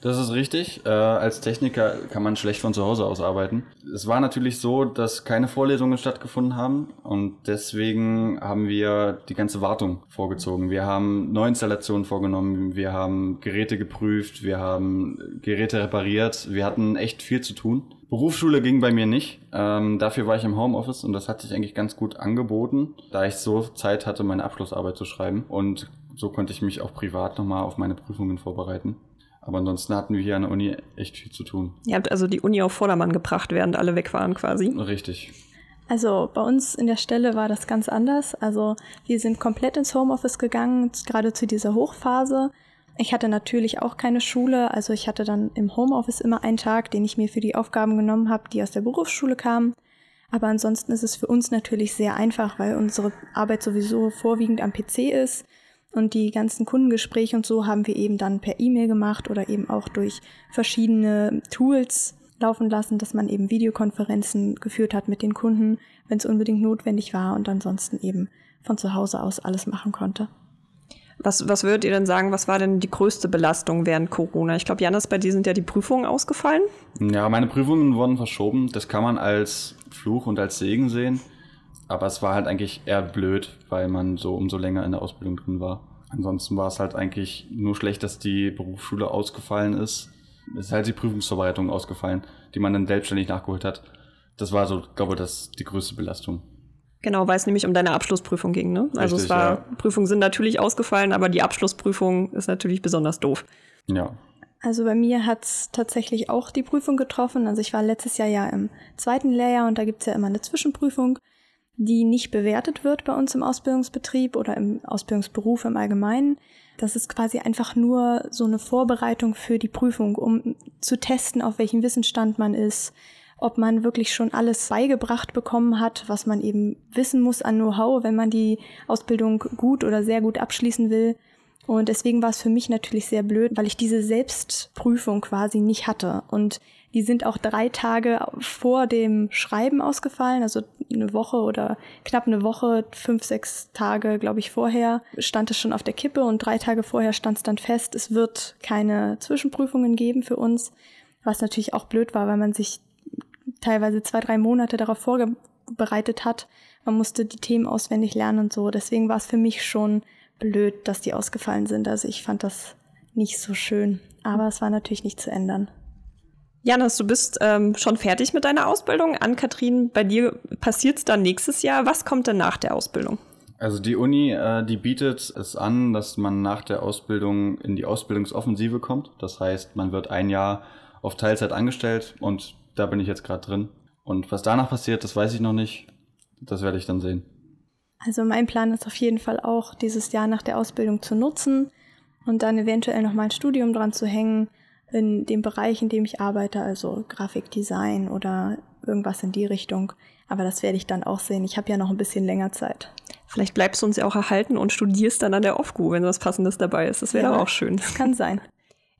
Das 0.02 0.18
ist 0.18 0.32
richtig. 0.32 0.84
Äh, 0.84 0.88
als 0.88 1.40
Techniker 1.40 1.94
kann 2.10 2.24
man 2.24 2.34
schlecht 2.34 2.60
von 2.60 2.74
zu 2.74 2.84
Hause 2.84 3.06
aus 3.06 3.20
arbeiten. 3.20 3.62
Es 3.94 4.08
war 4.08 4.20
natürlich 4.20 4.58
so, 4.58 4.84
dass 4.84 5.24
keine 5.24 5.46
Vorlesungen 5.46 5.96
stattgefunden 5.96 6.56
haben 6.56 6.92
und 7.04 7.36
deswegen 7.46 8.40
haben 8.40 8.66
wir 8.66 9.20
die 9.28 9.34
ganze 9.34 9.60
Wartung 9.60 10.02
vorgezogen. 10.08 10.70
Wir 10.70 10.84
haben 10.84 11.32
Neuinstallationen 11.32 12.04
vorgenommen, 12.04 12.74
wir 12.74 12.92
haben 12.92 13.38
Geräte 13.40 13.78
geprüft, 13.78 14.42
wir 14.42 14.58
haben 14.58 15.40
Geräte 15.40 15.80
repariert. 15.80 16.48
Wir 16.50 16.64
hatten 16.64 16.96
echt 16.96 17.22
viel 17.22 17.40
zu 17.40 17.54
tun. 17.54 17.84
Berufsschule 18.12 18.60
ging 18.60 18.82
bei 18.82 18.92
mir 18.92 19.06
nicht. 19.06 19.40
Ähm, 19.54 19.98
dafür 19.98 20.26
war 20.26 20.36
ich 20.36 20.44
im 20.44 20.54
Homeoffice 20.54 21.02
und 21.02 21.14
das 21.14 21.30
hat 21.30 21.40
sich 21.40 21.54
eigentlich 21.54 21.74
ganz 21.74 21.96
gut 21.96 22.18
angeboten, 22.18 22.94
da 23.10 23.24
ich 23.24 23.36
so 23.36 23.62
Zeit 23.62 24.06
hatte, 24.06 24.22
meine 24.22 24.44
Abschlussarbeit 24.44 24.98
zu 24.98 25.06
schreiben. 25.06 25.46
Und 25.48 25.90
so 26.14 26.28
konnte 26.28 26.52
ich 26.52 26.60
mich 26.60 26.82
auch 26.82 26.92
privat 26.92 27.38
nochmal 27.38 27.62
auf 27.62 27.78
meine 27.78 27.94
Prüfungen 27.94 28.36
vorbereiten. 28.36 28.96
Aber 29.40 29.56
ansonsten 29.56 29.94
hatten 29.94 30.12
wir 30.12 30.20
hier 30.20 30.36
an 30.36 30.42
der 30.42 30.50
Uni 30.50 30.76
echt 30.94 31.16
viel 31.16 31.32
zu 31.32 31.42
tun. 31.42 31.72
Ihr 31.86 31.96
habt 31.96 32.10
also 32.10 32.26
die 32.26 32.42
Uni 32.42 32.60
auf 32.60 32.72
Vordermann 32.72 33.14
gebracht, 33.14 33.50
während 33.50 33.76
alle 33.76 33.94
weg 33.94 34.12
waren 34.12 34.34
quasi. 34.34 34.68
Richtig. 34.68 35.32
Also 35.88 36.28
bei 36.34 36.42
uns 36.42 36.74
in 36.74 36.86
der 36.86 36.98
Stelle 36.98 37.34
war 37.34 37.48
das 37.48 37.66
ganz 37.66 37.88
anders. 37.88 38.34
Also 38.34 38.76
wir 39.06 39.20
sind 39.20 39.40
komplett 39.40 39.78
ins 39.78 39.94
Homeoffice 39.94 40.38
gegangen, 40.38 40.90
gerade 41.06 41.32
zu 41.32 41.46
dieser 41.46 41.74
Hochphase. 41.74 42.50
Ich 42.98 43.12
hatte 43.12 43.28
natürlich 43.28 43.80
auch 43.80 43.96
keine 43.96 44.20
Schule, 44.20 44.72
also 44.72 44.92
ich 44.92 45.08
hatte 45.08 45.24
dann 45.24 45.50
im 45.54 45.76
Homeoffice 45.76 46.20
immer 46.20 46.44
einen 46.44 46.58
Tag, 46.58 46.90
den 46.90 47.04
ich 47.04 47.16
mir 47.16 47.28
für 47.28 47.40
die 47.40 47.54
Aufgaben 47.54 47.96
genommen 47.96 48.28
habe, 48.28 48.50
die 48.50 48.62
aus 48.62 48.70
der 48.70 48.82
Berufsschule 48.82 49.34
kamen. 49.34 49.74
Aber 50.30 50.46
ansonsten 50.46 50.92
ist 50.92 51.02
es 51.02 51.16
für 51.16 51.26
uns 51.26 51.50
natürlich 51.50 51.94
sehr 51.94 52.16
einfach, 52.16 52.58
weil 52.58 52.76
unsere 52.76 53.12
Arbeit 53.34 53.62
sowieso 53.62 54.10
vorwiegend 54.10 54.60
am 54.60 54.72
PC 54.72 55.10
ist 55.12 55.44
und 55.92 56.14
die 56.14 56.30
ganzen 56.30 56.64
Kundengespräche 56.64 57.36
und 57.36 57.46
so 57.46 57.66
haben 57.66 57.86
wir 57.86 57.96
eben 57.96 58.18
dann 58.18 58.40
per 58.40 58.58
E-Mail 58.58 58.88
gemacht 58.88 59.30
oder 59.30 59.48
eben 59.48 59.68
auch 59.68 59.88
durch 59.88 60.20
verschiedene 60.50 61.42
Tools 61.50 62.14
laufen 62.40 62.68
lassen, 62.68 62.98
dass 62.98 63.14
man 63.14 63.28
eben 63.28 63.50
Videokonferenzen 63.50 64.56
geführt 64.56 64.94
hat 64.94 65.08
mit 65.08 65.22
den 65.22 65.34
Kunden, 65.34 65.78
wenn 66.08 66.18
es 66.18 66.26
unbedingt 66.26 66.60
notwendig 66.60 67.14
war 67.14 67.34
und 67.34 67.48
ansonsten 67.48 67.98
eben 68.00 68.28
von 68.62 68.78
zu 68.78 68.94
Hause 68.94 69.22
aus 69.22 69.38
alles 69.38 69.66
machen 69.66 69.92
konnte. 69.92 70.28
Was, 71.22 71.48
was 71.48 71.62
würdet 71.62 71.84
ihr 71.84 71.92
denn 71.92 72.06
sagen, 72.06 72.32
was 72.32 72.48
war 72.48 72.58
denn 72.58 72.80
die 72.80 72.90
größte 72.90 73.28
Belastung 73.28 73.86
während 73.86 74.10
Corona? 74.10 74.56
Ich 74.56 74.64
glaube, 74.64 74.82
Janis, 74.82 75.06
bei 75.06 75.18
dir 75.18 75.32
sind 75.32 75.46
ja 75.46 75.52
die 75.52 75.62
Prüfungen 75.62 76.04
ausgefallen. 76.04 76.62
Ja, 76.98 77.28
meine 77.28 77.46
Prüfungen 77.46 77.94
wurden 77.94 78.16
verschoben. 78.16 78.68
Das 78.72 78.88
kann 78.88 79.04
man 79.04 79.18
als 79.18 79.76
Fluch 79.90 80.26
und 80.26 80.38
als 80.38 80.58
Segen 80.58 80.88
sehen. 80.88 81.20
Aber 81.86 82.06
es 82.06 82.22
war 82.22 82.34
halt 82.34 82.46
eigentlich 82.46 82.82
eher 82.86 83.02
blöd, 83.02 83.56
weil 83.68 83.88
man 83.88 84.16
so 84.16 84.34
umso 84.34 84.56
länger 84.56 84.84
in 84.84 84.92
der 84.92 85.02
Ausbildung 85.02 85.36
drin 85.36 85.60
war. 85.60 85.86
Ansonsten 86.08 86.56
war 86.56 86.66
es 86.66 86.80
halt 86.80 86.94
eigentlich 86.94 87.46
nur 87.50 87.76
schlecht, 87.76 88.02
dass 88.02 88.18
die 88.18 88.50
Berufsschule 88.50 89.10
ausgefallen 89.10 89.74
ist. 89.74 90.10
Es 90.58 90.66
ist 90.66 90.72
halt 90.72 90.86
die 90.86 90.92
Prüfungsvorbereitung 90.92 91.70
ausgefallen, 91.70 92.22
die 92.54 92.58
man 92.58 92.72
dann 92.72 92.86
selbstständig 92.86 93.28
nachgeholt 93.28 93.64
hat. 93.64 93.82
Das 94.36 94.52
war 94.52 94.66
so, 94.66 94.82
glaube 94.96 95.14
ich, 95.14 95.50
die 95.52 95.64
größte 95.64 95.94
Belastung. 95.94 96.42
Genau, 97.02 97.26
weil 97.26 97.36
es 97.36 97.46
nämlich 97.46 97.66
um 97.66 97.74
deine 97.74 97.92
Abschlussprüfung 97.92 98.52
ging, 98.52 98.72
ne? 98.72 98.88
Also 98.96 99.16
Richtig, 99.16 99.24
es 99.24 99.30
war, 99.30 99.50
ja. 99.50 99.64
Prüfungen 99.76 100.06
sind 100.06 100.20
natürlich 100.20 100.60
ausgefallen, 100.60 101.12
aber 101.12 101.28
die 101.28 101.42
Abschlussprüfung 101.42 102.32
ist 102.32 102.46
natürlich 102.46 102.80
besonders 102.80 103.18
doof. 103.18 103.44
Ja. 103.88 104.14
Also 104.62 104.84
bei 104.84 104.94
mir 104.94 105.26
hat's 105.26 105.70
tatsächlich 105.72 106.30
auch 106.30 106.52
die 106.52 106.62
Prüfung 106.62 106.96
getroffen. 106.96 107.48
Also 107.48 107.60
ich 107.60 107.72
war 107.72 107.82
letztes 107.82 108.16
Jahr 108.16 108.28
ja 108.28 108.48
im 108.48 108.70
zweiten 108.96 109.32
Lehrjahr 109.32 109.66
und 109.66 109.76
da 109.76 109.84
gibt's 109.84 110.06
ja 110.06 110.12
immer 110.12 110.28
eine 110.28 110.40
Zwischenprüfung, 110.40 111.18
die 111.76 112.04
nicht 112.04 112.30
bewertet 112.30 112.84
wird 112.84 113.02
bei 113.02 113.14
uns 113.14 113.34
im 113.34 113.42
Ausbildungsbetrieb 113.42 114.36
oder 114.36 114.56
im 114.56 114.80
Ausbildungsberuf 114.84 115.64
im 115.64 115.76
Allgemeinen. 115.76 116.38
Das 116.78 116.94
ist 116.94 117.08
quasi 117.08 117.40
einfach 117.40 117.74
nur 117.74 118.26
so 118.30 118.44
eine 118.44 118.60
Vorbereitung 118.60 119.34
für 119.34 119.58
die 119.58 119.68
Prüfung, 119.68 120.14
um 120.14 120.54
zu 120.80 120.98
testen, 120.98 121.42
auf 121.42 121.58
welchem 121.58 121.82
Wissensstand 121.82 122.38
man 122.38 122.54
ist, 122.54 122.92
ob 123.42 123.58
man 123.58 123.84
wirklich 123.84 124.14
schon 124.14 124.32
alles 124.32 124.68
beigebracht 124.68 125.32
bekommen 125.32 125.80
hat, 125.80 126.04
was 126.06 126.26
man 126.26 126.40
eben 126.40 126.76
wissen 126.92 127.20
muss 127.20 127.42
an 127.42 127.56
Know-how, 127.56 128.02
wenn 128.04 128.14
man 128.14 128.30
die 128.30 128.58
Ausbildung 128.86 129.38
gut 129.56 129.84
oder 129.84 130.04
sehr 130.04 130.20
gut 130.20 130.38
abschließen 130.38 130.90
will. 130.90 131.16
Und 131.66 131.88
deswegen 131.88 132.22
war 132.22 132.30
es 132.30 132.42
für 132.42 132.48
mich 132.48 132.68
natürlich 132.68 133.06
sehr 133.06 133.22
blöd, 133.22 133.52
weil 133.54 133.66
ich 133.66 133.76
diese 133.76 134.02
Selbstprüfung 134.02 135.20
quasi 135.20 135.60
nicht 135.60 135.86
hatte. 135.86 136.22
Und 136.28 136.60
die 136.94 137.02
sind 137.02 137.24
auch 137.24 137.38
drei 137.38 137.68
Tage 137.68 138.26
vor 138.38 138.86
dem 138.86 139.28
Schreiben 139.30 139.80
ausgefallen, 139.80 140.42
also 140.42 140.62
eine 140.92 141.12
Woche 141.12 141.38
oder 141.38 141.78
knapp 142.04 142.26
eine 142.26 142.42
Woche, 142.42 142.84
fünf, 142.92 143.24
sechs 143.24 143.70
Tage, 143.72 144.18
glaube 144.18 144.40
ich, 144.40 144.50
vorher 144.50 145.02
stand 145.18 145.50
es 145.50 145.58
schon 145.58 145.72
auf 145.72 145.82
der 145.82 145.94
Kippe 145.94 146.22
und 146.22 146.38
drei 146.38 146.58
Tage 146.58 146.82
vorher 146.82 147.12
stand 147.12 147.38
es 147.38 147.42
dann 147.42 147.58
fest, 147.58 147.94
es 147.94 148.12
wird 148.12 148.56
keine 148.62 149.16
Zwischenprüfungen 149.20 149.96
geben 149.96 150.22
für 150.22 150.36
uns, 150.36 150.72
was 151.24 151.40
natürlich 151.40 151.72
auch 151.72 151.84
blöd 151.84 152.14
war, 152.14 152.26
weil 152.26 152.36
man 152.36 152.52
sich 152.52 152.80
teilweise 153.62 154.02
zwei, 154.02 154.20
drei 154.20 154.36
Monate 154.36 154.76
darauf 154.76 154.98
vorbereitet 154.98 156.24
hat. 156.26 156.48
Man 156.84 156.96
musste 156.96 157.24
die 157.24 157.38
Themen 157.38 157.66
auswendig 157.66 158.14
lernen 158.14 158.38
und 158.40 158.52
so. 158.52 158.70
Deswegen 158.70 159.08
war 159.08 159.16
es 159.16 159.26
für 159.26 159.36
mich 159.38 159.64
schon 159.64 160.02
blöd, 160.38 160.86
dass 160.86 161.00
die 161.00 161.14
ausgefallen 161.14 161.66
sind. 161.66 161.88
Also 161.88 162.08
ich 162.08 162.22
fand 162.22 162.42
das 162.42 162.74
nicht 163.14 163.38
so 163.38 163.54
schön. 163.54 164.00
Aber 164.24 164.48
es 164.48 164.60
war 164.60 164.70
natürlich 164.70 165.04
nicht 165.04 165.20
zu 165.20 165.30
ändern. 165.30 165.70
Janis, 166.64 166.96
du 166.96 167.04
bist 167.04 167.38
ähm, 167.40 167.74
schon 167.74 167.96
fertig 167.96 168.34
mit 168.34 168.44
deiner 168.44 168.68
Ausbildung. 168.68 169.16
An-Kathrin, 169.16 169.90
bei 169.92 170.04
dir 170.04 170.38
passiert's 170.60 171.04
dann 171.04 171.22
nächstes 171.22 171.62
Jahr. 171.62 171.86
Was 171.86 172.04
kommt 172.04 172.28
denn 172.28 172.36
nach 172.36 172.56
der 172.56 172.74
Ausbildung? 172.74 173.18
Also 173.58 173.80
die 173.80 173.96
Uni, 173.96 174.32
äh, 174.32 174.64
die 174.64 174.76
bietet 174.76 175.32
es 175.36 175.56
an, 175.56 175.92
dass 175.92 176.16
man 176.16 176.42
nach 176.42 176.62
der 176.62 176.82
Ausbildung 176.82 177.58
in 177.58 177.74
die 177.74 177.84
Ausbildungsoffensive 177.84 178.78
kommt. 178.78 179.10
Das 179.18 179.40
heißt, 179.40 179.74
man 179.74 179.90
wird 179.90 180.10
ein 180.10 180.30
Jahr 180.30 180.62
auf 181.00 181.16
Teilzeit 181.16 181.52
angestellt 181.52 182.14
und 182.20 182.54
da 182.74 182.86
bin 182.86 183.00
ich 183.00 183.06
jetzt 183.06 183.24
gerade 183.24 183.40
drin. 183.46 183.68
Und 184.04 184.30
was 184.32 184.42
danach 184.42 184.68
passiert, 184.70 185.04
das 185.04 185.14
weiß 185.14 185.34
ich 185.34 185.40
noch 185.40 185.52
nicht. 185.52 185.86
Das 186.40 186.62
werde 186.62 186.78
ich 186.78 186.86
dann 186.86 187.00
sehen. 187.00 187.22
Also 187.98 188.24
mein 188.24 188.46
Plan 188.46 188.72
ist 188.72 188.86
auf 188.86 188.96
jeden 188.96 189.18
Fall 189.18 189.38
auch, 189.38 189.74
dieses 189.74 190.10
Jahr 190.12 190.26
nach 190.26 190.42
der 190.42 190.58
Ausbildung 190.58 191.02
zu 191.02 191.14
nutzen 191.14 191.70
und 192.26 192.42
dann 192.42 192.58
eventuell 192.58 193.02
noch 193.02 193.12
mal 193.12 193.24
ein 193.24 193.30
Studium 193.30 193.72
dran 193.72 193.92
zu 193.92 194.06
hängen 194.06 194.48
in 194.90 195.24
dem 195.24 195.40
Bereich, 195.40 195.82
in 195.82 195.88
dem 195.88 196.04
ich 196.04 196.20
arbeite, 196.20 196.60
also 196.62 197.04
Grafikdesign 197.08 198.08
oder 198.08 198.58
irgendwas 198.86 199.22
in 199.22 199.30
die 199.32 199.46
Richtung. 199.46 199.92
Aber 200.28 200.42
das 200.42 200.62
werde 200.62 200.76
ich 200.76 200.86
dann 200.86 201.04
auch 201.04 201.20
sehen. 201.20 201.44
Ich 201.44 201.56
habe 201.56 201.70
ja 201.70 201.76
noch 201.76 201.90
ein 201.90 201.96
bisschen 201.96 202.24
länger 202.24 202.52
Zeit. 202.52 202.92
Vielleicht 203.26 203.54
bleibst 203.54 203.80
du 203.80 203.86
uns 203.86 203.96
ja 203.96 204.04
auch 204.04 204.16
erhalten 204.16 204.58
und 204.58 204.72
studierst 204.72 205.22
dann 205.22 205.32
an 205.32 205.42
der 205.42 205.58
OFGU, 205.58 205.92
wenn 205.92 206.02
was 206.02 206.18
Passendes 206.18 206.58
dabei 206.58 206.88
ist. 206.88 207.00
Das 207.02 207.14
wäre 207.14 207.32
Ja. 207.32 207.40
auch 207.40 207.48
schön. 207.48 207.76
Das 207.76 207.94
kann 207.94 208.12
sein. 208.14 208.40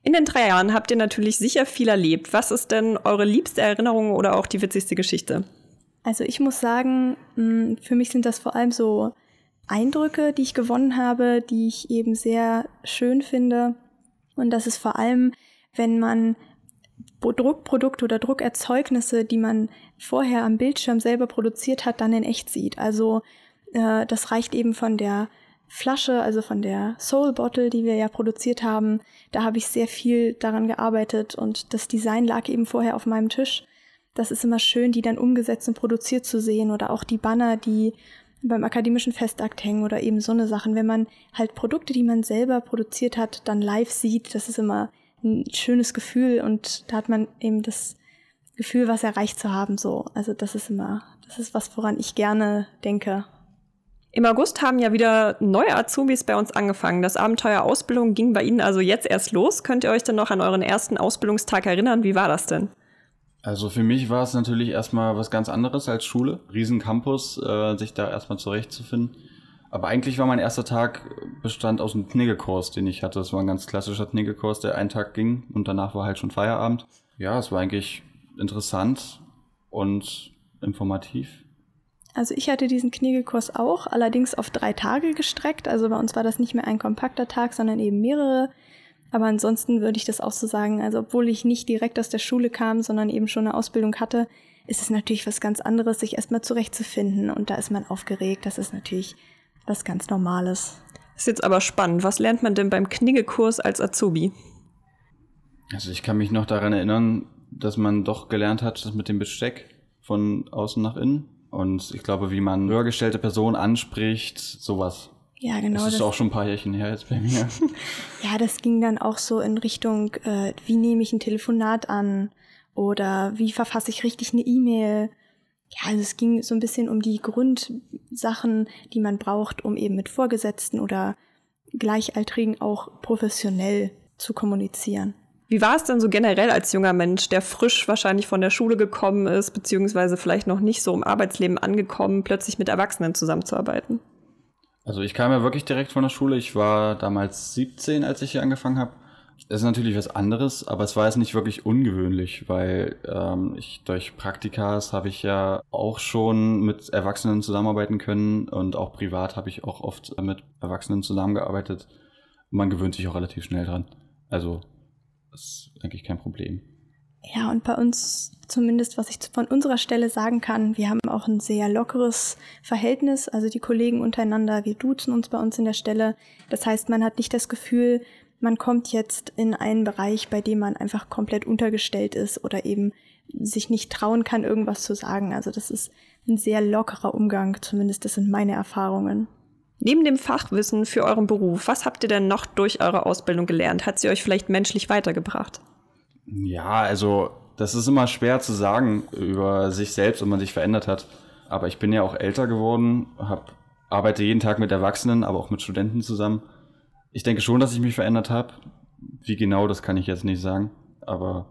In 0.02 0.12
den 0.12 0.24
drei 0.24 0.48
Jahren 0.48 0.74
habt 0.74 0.90
ihr 0.90 0.96
natürlich 0.96 1.36
sicher 1.36 1.64
viel 1.64 1.88
erlebt. 1.88 2.32
Was 2.32 2.50
ist 2.50 2.72
denn 2.72 2.98
eure 2.98 3.24
liebste 3.24 3.60
Erinnerung 3.60 4.12
oder 4.12 4.36
auch 4.36 4.46
die 4.46 4.60
witzigste 4.60 4.94
Geschichte? 4.94 5.44
Also 6.02 6.24
ich 6.24 6.40
muss 6.40 6.58
sagen, 6.58 7.16
mh, 7.36 7.76
für 7.80 7.94
mich 7.94 8.10
sind 8.10 8.26
das 8.26 8.40
vor 8.40 8.56
allem 8.56 8.72
so 8.72 9.14
Eindrücke, 9.68 10.32
die 10.32 10.42
ich 10.42 10.54
gewonnen 10.54 10.96
habe, 10.96 11.40
die 11.48 11.68
ich 11.68 11.90
eben 11.90 12.14
sehr 12.16 12.68
schön 12.82 13.22
finde. 13.22 13.76
Und 14.34 14.50
das 14.50 14.66
ist 14.66 14.78
vor 14.78 14.98
allem, 14.98 15.32
wenn 15.74 16.00
man 16.00 16.36
Druckprodukte 17.20 18.04
oder 18.04 18.18
Druckerzeugnisse, 18.18 19.24
die 19.24 19.38
man 19.38 19.68
vorher 19.98 20.42
am 20.42 20.58
Bildschirm 20.58 20.98
selber 20.98 21.28
produziert 21.28 21.84
hat, 21.84 22.00
dann 22.00 22.12
in 22.12 22.24
echt 22.24 22.50
sieht. 22.50 22.78
Also 22.78 23.22
äh, 23.72 24.04
das 24.06 24.32
reicht 24.32 24.54
eben 24.54 24.74
von 24.74 24.96
der 24.98 25.28
Flasche, 25.74 26.20
also 26.20 26.42
von 26.42 26.60
der 26.60 26.96
Soul 26.98 27.32
Bottle, 27.32 27.70
die 27.70 27.84
wir 27.84 27.94
ja 27.94 28.08
produziert 28.08 28.62
haben. 28.62 29.00
Da 29.30 29.42
habe 29.42 29.56
ich 29.56 29.66
sehr 29.66 29.88
viel 29.88 30.34
daran 30.34 30.68
gearbeitet 30.68 31.34
und 31.34 31.72
das 31.72 31.88
Design 31.88 32.26
lag 32.26 32.50
eben 32.50 32.66
vorher 32.66 32.94
auf 32.94 33.06
meinem 33.06 33.30
Tisch. 33.30 33.64
Das 34.12 34.30
ist 34.30 34.44
immer 34.44 34.58
schön, 34.58 34.92
die 34.92 35.00
dann 35.00 35.16
umgesetzt 35.16 35.66
und 35.68 35.74
produziert 35.74 36.26
zu 36.26 36.42
sehen 36.42 36.70
oder 36.70 36.90
auch 36.90 37.04
die 37.04 37.16
Banner, 37.16 37.56
die 37.56 37.94
beim 38.42 38.64
akademischen 38.64 39.14
Festakt 39.14 39.64
hängen 39.64 39.82
oder 39.82 40.02
eben 40.02 40.20
so 40.20 40.32
eine 40.32 40.46
Sachen. 40.46 40.74
Wenn 40.74 40.84
man 40.84 41.06
halt 41.32 41.54
Produkte, 41.54 41.94
die 41.94 42.02
man 42.02 42.22
selber 42.22 42.60
produziert 42.60 43.16
hat, 43.16 43.40
dann 43.48 43.62
live 43.62 43.90
sieht, 43.90 44.34
das 44.34 44.50
ist 44.50 44.58
immer 44.58 44.90
ein 45.24 45.46
schönes 45.54 45.94
Gefühl 45.94 46.42
und 46.42 46.84
da 46.92 46.98
hat 46.98 47.08
man 47.08 47.28
eben 47.40 47.62
das 47.62 47.96
Gefühl, 48.56 48.88
was 48.88 49.04
erreicht 49.04 49.40
zu 49.40 49.50
haben, 49.50 49.78
so. 49.78 50.04
Also 50.12 50.34
das 50.34 50.54
ist 50.54 50.68
immer, 50.68 51.02
das 51.26 51.38
ist 51.38 51.54
was, 51.54 51.74
woran 51.78 51.98
ich 51.98 52.14
gerne 52.14 52.66
denke. 52.84 53.24
Im 54.14 54.26
August 54.26 54.60
haben 54.60 54.78
ja 54.78 54.92
wieder 54.92 55.36
neue 55.40 55.74
Azubis 55.74 56.22
bei 56.22 56.36
uns 56.36 56.52
angefangen. 56.52 57.00
Das 57.00 57.16
Abenteuer 57.16 57.62
Ausbildung 57.62 58.12
ging 58.12 58.34
bei 58.34 58.42
Ihnen 58.42 58.60
also 58.60 58.80
jetzt 58.80 59.06
erst 59.06 59.32
los. 59.32 59.64
Könnt 59.64 59.84
ihr 59.84 59.90
euch 59.90 60.02
denn 60.02 60.16
noch 60.16 60.30
an 60.30 60.42
euren 60.42 60.60
ersten 60.60 60.98
Ausbildungstag 60.98 61.64
erinnern? 61.64 62.02
Wie 62.02 62.14
war 62.14 62.28
das 62.28 62.44
denn? 62.44 62.68
Also 63.42 63.70
für 63.70 63.82
mich 63.82 64.10
war 64.10 64.22
es 64.22 64.34
natürlich 64.34 64.68
erstmal 64.68 65.16
was 65.16 65.30
ganz 65.30 65.48
anderes 65.48 65.88
als 65.88 66.04
Schule. 66.04 66.40
Riesencampus, 66.52 67.38
äh, 67.42 67.76
sich 67.78 67.94
da 67.94 68.10
erstmal 68.10 68.38
zurechtzufinden. 68.38 69.16
Aber 69.70 69.88
eigentlich 69.88 70.18
war 70.18 70.26
mein 70.26 70.38
erster 70.38 70.64
Tag 70.64 71.00
bestand 71.42 71.80
aus 71.80 71.94
einem 71.94 72.06
Kniggelkurs, 72.06 72.70
den 72.70 72.86
ich 72.86 73.02
hatte. 73.02 73.18
Das 73.18 73.32
war 73.32 73.40
ein 73.40 73.46
ganz 73.46 73.66
klassischer 73.66 74.04
Kniggelkurs, 74.04 74.60
der 74.60 74.76
einen 74.76 74.90
Tag 74.90 75.14
ging 75.14 75.44
und 75.54 75.66
danach 75.66 75.94
war 75.94 76.04
halt 76.04 76.18
schon 76.18 76.30
Feierabend. 76.30 76.86
Ja, 77.16 77.38
es 77.38 77.50
war 77.50 77.60
eigentlich 77.60 78.02
interessant 78.38 79.22
und 79.70 80.32
informativ. 80.60 81.42
Also 82.14 82.34
ich 82.36 82.50
hatte 82.50 82.66
diesen 82.66 82.90
Kniegelkurs 82.90 83.54
auch, 83.54 83.86
allerdings 83.86 84.34
auf 84.34 84.50
drei 84.50 84.72
Tage 84.72 85.14
gestreckt. 85.14 85.66
Also 85.66 85.88
bei 85.88 85.96
uns 85.96 86.14
war 86.14 86.22
das 86.22 86.38
nicht 86.38 86.54
mehr 86.54 86.66
ein 86.66 86.78
kompakter 86.78 87.26
Tag, 87.26 87.54
sondern 87.54 87.78
eben 87.78 88.00
mehrere. 88.00 88.50
Aber 89.10 89.26
ansonsten 89.26 89.80
würde 89.80 89.96
ich 89.96 90.04
das 90.04 90.20
auch 90.20 90.32
so 90.32 90.46
sagen. 90.46 90.82
Also 90.82 91.00
obwohl 91.00 91.28
ich 91.28 91.44
nicht 91.44 91.68
direkt 91.68 91.98
aus 91.98 92.10
der 92.10 92.18
Schule 92.18 92.50
kam, 92.50 92.82
sondern 92.82 93.08
eben 93.08 93.28
schon 93.28 93.46
eine 93.46 93.54
Ausbildung 93.54 93.96
hatte, 93.96 94.28
ist 94.66 94.82
es 94.82 94.90
natürlich 94.90 95.26
was 95.26 95.40
ganz 95.40 95.60
anderes, 95.60 96.00
sich 96.00 96.14
erstmal 96.16 96.42
zurechtzufinden. 96.42 97.30
Und 97.30 97.50
da 97.50 97.54
ist 97.54 97.70
man 97.70 97.86
aufgeregt. 97.86 98.46
Das 98.46 98.58
ist 98.58 98.72
natürlich 98.74 99.16
was 99.66 99.84
ganz 99.84 100.10
Normales. 100.10 100.78
Ist 101.16 101.26
jetzt 101.26 101.44
aber 101.44 101.60
spannend. 101.60 102.04
Was 102.04 102.18
lernt 102.18 102.42
man 102.42 102.54
denn 102.54 102.70
beim 102.70 102.88
Knigge-Kurs 102.88 103.60
als 103.60 103.80
Azubi? 103.80 104.32
Also 105.72 105.90
ich 105.90 106.02
kann 106.02 106.18
mich 106.18 106.30
noch 106.30 106.46
daran 106.46 106.72
erinnern, 106.72 107.26
dass 107.50 107.76
man 107.76 108.04
doch 108.04 108.28
gelernt 108.28 108.62
hat, 108.62 108.84
das 108.84 108.94
mit 108.94 109.08
dem 109.08 109.18
Besteck 109.18 109.74
von 110.00 110.48
außen 110.50 110.82
nach 110.82 110.96
innen. 110.96 111.28
Und 111.52 111.94
ich 111.94 112.02
glaube, 112.02 112.30
wie 112.30 112.40
man 112.40 112.70
höher 112.70 112.82
gestellte 112.82 113.18
Personen 113.18 113.56
anspricht, 113.56 114.38
sowas. 114.38 115.10
Ja, 115.38 115.60
genau. 115.60 115.74
Das 115.74 115.88
ist 115.88 116.00
das 116.00 116.00
auch 116.00 116.14
schon 116.14 116.28
ein 116.28 116.30
paar 116.30 116.46
Jährchen 116.46 116.72
her 116.72 116.88
jetzt 116.88 117.10
bei 117.10 117.20
mir. 117.20 117.46
ja, 118.22 118.38
das 118.38 118.56
ging 118.62 118.80
dann 118.80 118.96
auch 118.96 119.18
so 119.18 119.38
in 119.40 119.58
Richtung, 119.58 120.14
äh, 120.24 120.54
wie 120.64 120.76
nehme 120.76 121.02
ich 121.02 121.12
ein 121.12 121.20
Telefonat 121.20 121.90
an 121.90 122.30
oder 122.74 123.34
wie 123.36 123.52
verfasse 123.52 123.90
ich 123.90 124.02
richtig 124.02 124.32
eine 124.32 124.40
E-Mail. 124.40 125.10
Ja, 125.68 125.90
also 125.90 126.00
es 126.00 126.16
ging 126.16 126.42
so 126.42 126.54
ein 126.54 126.60
bisschen 126.60 126.88
um 126.88 127.02
die 127.02 127.20
Grundsachen, 127.20 128.66
die 128.94 129.00
man 129.00 129.18
braucht, 129.18 129.62
um 129.62 129.76
eben 129.76 129.94
mit 129.94 130.08
Vorgesetzten 130.08 130.80
oder 130.80 131.16
Gleichaltrigen 131.78 132.62
auch 132.62 133.02
professionell 133.02 133.90
zu 134.16 134.32
kommunizieren. 134.32 135.12
Wie 135.52 135.60
war 135.60 135.76
es 135.76 135.84
denn 135.84 136.00
so 136.00 136.08
generell 136.08 136.48
als 136.48 136.72
junger 136.72 136.94
Mensch, 136.94 137.28
der 137.28 137.42
frisch 137.42 137.86
wahrscheinlich 137.86 138.26
von 138.26 138.40
der 138.40 138.48
Schule 138.48 138.78
gekommen 138.78 139.26
ist, 139.26 139.50
beziehungsweise 139.50 140.16
vielleicht 140.16 140.46
noch 140.46 140.60
nicht 140.60 140.82
so 140.82 140.94
im 140.94 141.04
Arbeitsleben 141.04 141.58
angekommen, 141.58 142.24
plötzlich 142.24 142.58
mit 142.58 142.70
Erwachsenen 142.70 143.14
zusammenzuarbeiten? 143.14 144.00
Also 144.86 145.02
ich 145.02 145.12
kam 145.12 145.30
ja 145.30 145.42
wirklich 145.42 145.66
direkt 145.66 145.92
von 145.92 146.04
der 146.04 146.08
Schule. 146.08 146.38
Ich 146.38 146.56
war 146.56 146.94
damals 146.94 147.52
17, 147.52 148.02
als 148.02 148.22
ich 148.22 148.32
hier 148.32 148.40
angefangen 148.40 148.78
habe. 148.78 148.92
Es 149.50 149.56
ist 149.56 149.64
natürlich 149.64 149.94
was 149.94 150.08
anderes, 150.08 150.66
aber 150.66 150.84
es 150.84 150.96
war 150.96 151.04
jetzt 151.04 151.18
nicht 151.18 151.34
wirklich 151.34 151.66
ungewöhnlich, 151.66 152.48
weil 152.48 152.96
ähm, 153.04 153.54
ich 153.58 153.82
durch 153.84 154.16
Praktikas 154.16 154.94
habe 154.94 155.08
ich 155.08 155.22
ja 155.22 155.60
auch 155.70 155.98
schon 155.98 156.60
mit 156.62 156.88
Erwachsenen 156.88 157.42
zusammenarbeiten 157.42 157.98
können 157.98 158.48
und 158.48 158.74
auch 158.74 158.94
privat 158.94 159.36
habe 159.36 159.50
ich 159.50 159.64
auch 159.64 159.82
oft 159.82 160.18
mit 160.18 160.44
Erwachsenen 160.62 161.02
zusammengearbeitet. 161.02 161.88
Man 162.48 162.70
gewöhnt 162.70 162.94
sich 162.94 163.06
auch 163.06 163.16
relativ 163.16 163.44
schnell 163.44 163.66
dran. 163.66 163.84
Also 164.30 164.62
ist 165.40 165.70
eigentlich 165.82 166.04
kein 166.04 166.18
Problem. 166.18 166.62
Ja, 167.34 167.50
und 167.50 167.62
bei 167.62 167.74
uns 167.74 168.32
zumindest, 168.48 168.98
was 168.98 169.08
ich 169.08 169.18
von 169.32 169.46
unserer 169.46 169.78
Stelle 169.78 170.10
sagen 170.10 170.40
kann, 170.40 170.76
wir 170.76 170.90
haben 170.90 171.00
auch 171.08 171.28
ein 171.28 171.40
sehr 171.40 171.68
lockeres 171.68 172.36
Verhältnis, 172.62 173.28
also 173.28 173.48
die 173.48 173.60
Kollegen 173.60 174.00
untereinander, 174.00 174.64
wir 174.64 174.74
duzen 174.74 175.14
uns 175.14 175.28
bei 175.28 175.38
uns 175.38 175.58
in 175.58 175.64
der 175.64 175.72
Stelle. 175.72 176.16
Das 176.50 176.66
heißt, 176.66 176.88
man 176.88 177.04
hat 177.04 177.18
nicht 177.18 177.32
das 177.32 177.48
Gefühl, 177.48 178.02
man 178.40 178.58
kommt 178.58 178.92
jetzt 178.92 179.32
in 179.36 179.54
einen 179.54 179.84
Bereich, 179.84 180.28
bei 180.28 180.40
dem 180.40 180.58
man 180.58 180.76
einfach 180.76 181.08
komplett 181.08 181.46
untergestellt 181.46 182.16
ist 182.16 182.42
oder 182.44 182.64
eben 182.64 182.92
sich 183.32 183.70
nicht 183.70 183.92
trauen 183.92 184.24
kann, 184.24 184.44
irgendwas 184.44 184.82
zu 184.82 184.94
sagen. 184.94 185.32
Also 185.32 185.50
das 185.50 185.70
ist 185.70 185.92
ein 186.28 186.36
sehr 186.36 186.60
lockerer 186.60 187.14
Umgang, 187.14 187.56
zumindest 187.62 188.04
das 188.04 188.14
sind 188.14 188.28
meine 188.28 188.52
Erfahrungen. 188.52 189.28
Neben 189.84 190.04
dem 190.04 190.16
Fachwissen 190.16 190.86
für 190.86 191.02
euren 191.02 191.26
Beruf, 191.26 191.66
was 191.66 191.84
habt 191.84 192.04
ihr 192.04 192.08
denn 192.08 192.28
noch 192.28 192.46
durch 192.46 192.80
eure 192.80 193.04
Ausbildung 193.04 193.46
gelernt? 193.46 193.84
Hat 193.84 193.98
sie 193.98 194.08
euch 194.10 194.22
vielleicht 194.22 194.48
menschlich 194.48 194.88
weitergebracht? 194.88 195.60
Ja, 196.24 196.82
also 196.82 197.30
das 197.56 197.74
ist 197.74 197.88
immer 197.88 198.06
schwer 198.06 198.38
zu 198.38 198.52
sagen 198.52 199.02
über 199.10 199.72
sich 199.72 199.92
selbst, 199.92 200.22
ob 200.22 200.28
man 200.28 200.38
sich 200.38 200.52
verändert 200.52 200.86
hat. 200.86 201.06
Aber 201.48 201.66
ich 201.66 201.78
bin 201.78 201.92
ja 201.92 202.02
auch 202.02 202.14
älter 202.14 202.46
geworden, 202.46 203.08
hab, 203.18 203.56
arbeite 203.90 204.22
jeden 204.22 204.38
Tag 204.38 204.60
mit 204.60 204.70
Erwachsenen, 204.70 205.24
aber 205.24 205.40
auch 205.40 205.50
mit 205.50 205.62
Studenten 205.62 206.00
zusammen. 206.00 206.42
Ich 207.10 207.24
denke 207.24 207.42
schon, 207.42 207.58
dass 207.58 207.72
ich 207.72 207.80
mich 207.80 207.96
verändert 207.96 208.30
habe. 208.30 208.54
Wie 209.24 209.34
genau, 209.34 209.66
das 209.66 209.82
kann 209.82 209.96
ich 209.96 210.06
jetzt 210.06 210.24
nicht 210.24 210.40
sagen. 210.40 210.70
Aber 211.00 211.46